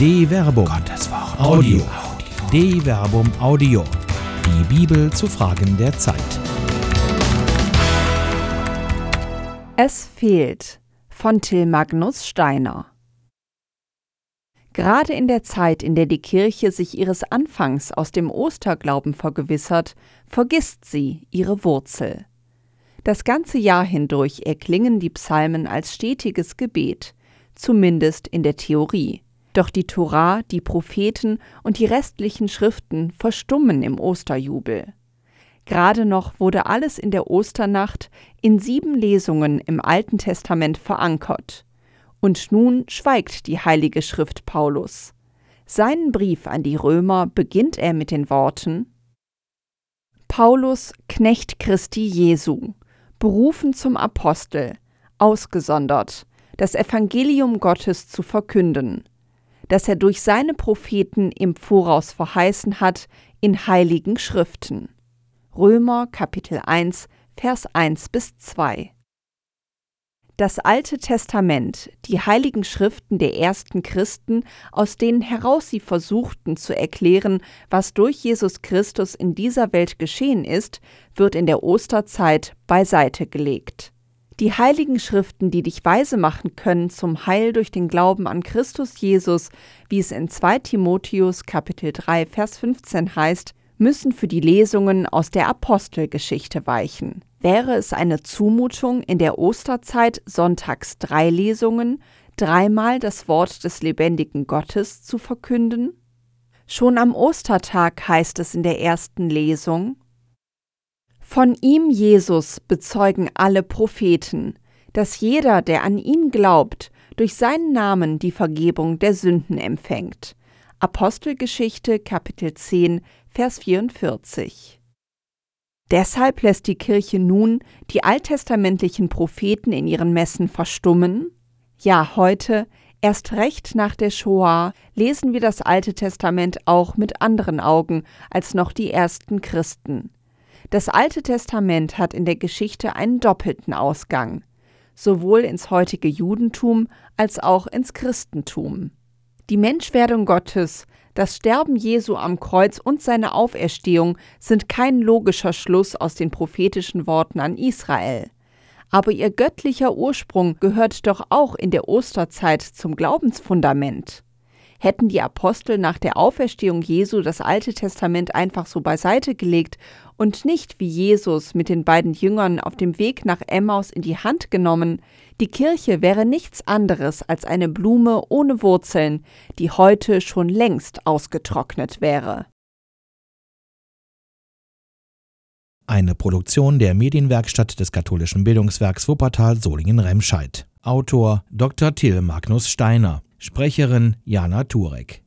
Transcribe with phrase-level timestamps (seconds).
[0.00, 0.64] De Verbum.
[0.64, 1.38] Gottes Wort.
[1.38, 1.82] Audio.
[2.50, 3.84] De Verbum Audio.
[4.46, 6.16] Die Bibel zu Fragen der Zeit.
[9.76, 10.80] Es fehlt
[11.10, 12.86] von Till Magnus Steiner.
[14.72, 19.96] Gerade in der Zeit, in der die Kirche sich ihres Anfangs aus dem Osterglauben vergewissert,
[20.26, 22.24] vergisst sie ihre Wurzel.
[23.04, 27.14] Das ganze Jahr hindurch erklingen die Psalmen als stetiges Gebet,
[27.54, 29.20] zumindest in der Theorie.
[29.60, 34.94] Doch die Torah, die Propheten und die restlichen Schriften verstummen im Osterjubel.
[35.66, 38.10] Gerade noch wurde alles in der Osternacht
[38.40, 41.66] in sieben Lesungen im Alten Testament verankert.
[42.20, 45.12] Und nun schweigt die Heilige Schrift Paulus.
[45.66, 48.90] Seinen Brief an die Römer beginnt er mit den Worten
[50.26, 52.72] Paulus, Knecht Christi Jesu,
[53.18, 54.78] berufen zum Apostel,
[55.18, 59.04] ausgesondert, das Evangelium Gottes zu verkünden,
[59.70, 63.06] das er durch seine Propheten im Voraus verheißen hat
[63.40, 64.88] in heiligen Schriften.
[65.56, 68.92] Römer Kapitel 1, Vers 1 bis 2.
[70.36, 76.76] Das Alte Testament, die heiligen Schriften der ersten Christen, aus denen heraus sie versuchten zu
[76.76, 80.80] erklären, was durch Jesus Christus in dieser Welt geschehen ist,
[81.14, 83.92] wird in der Osterzeit beiseite gelegt.
[84.40, 88.98] Die heiligen Schriften, die dich weise machen können zum Heil durch den Glauben an Christus
[88.98, 89.50] Jesus,
[89.90, 95.30] wie es in 2 Timotheus Kapitel 3 Vers 15 heißt, müssen für die Lesungen aus
[95.30, 97.22] der Apostelgeschichte weichen.
[97.40, 102.02] Wäre es eine Zumutung, in der Osterzeit sonntags drei Lesungen,
[102.36, 105.92] dreimal das Wort des lebendigen Gottes zu verkünden?
[106.66, 109.96] Schon am Ostertag heißt es in der ersten Lesung,
[111.30, 114.58] von ihm, Jesus, bezeugen alle Propheten,
[114.92, 120.34] dass jeder, der an ihn glaubt, durch seinen Namen die Vergebung der Sünden empfängt.
[120.80, 124.80] Apostelgeschichte Kapitel 10, Vers 44.
[125.92, 127.60] Deshalb lässt die Kirche nun
[127.92, 131.30] die alttestamentlichen Propheten in ihren Messen verstummen?
[131.78, 132.66] Ja, heute,
[133.02, 138.52] erst recht nach der Shoah, lesen wir das Alte Testament auch mit anderen Augen als
[138.52, 140.10] noch die ersten Christen.
[140.70, 144.44] Das Alte Testament hat in der Geschichte einen doppelten Ausgang,
[144.94, 146.86] sowohl ins heutige Judentum
[147.16, 148.92] als auch ins Christentum.
[149.50, 155.96] Die Menschwerdung Gottes, das Sterben Jesu am Kreuz und seine Auferstehung sind kein logischer Schluss
[155.96, 158.30] aus den prophetischen Worten an Israel.
[158.90, 164.22] Aber ihr göttlicher Ursprung gehört doch auch in der Osterzeit zum Glaubensfundament.
[164.82, 169.76] Hätten die Apostel nach der Auferstehung Jesu das Alte Testament einfach so beiseite gelegt
[170.16, 174.16] und nicht wie Jesus mit den beiden Jüngern auf dem Weg nach Emmaus in die
[174.16, 175.02] Hand genommen,
[175.38, 179.22] die Kirche wäre nichts anderes als eine Blume ohne Wurzeln,
[179.58, 182.46] die heute schon längst ausgetrocknet wäre.
[185.86, 190.66] Eine Produktion der Medienwerkstatt des katholischen Bildungswerks Wuppertal Solingen-Remscheid.
[190.82, 191.94] Autor Dr.
[191.94, 193.22] Till Magnus Steiner.
[193.40, 195.18] Sprecherin Jana Turek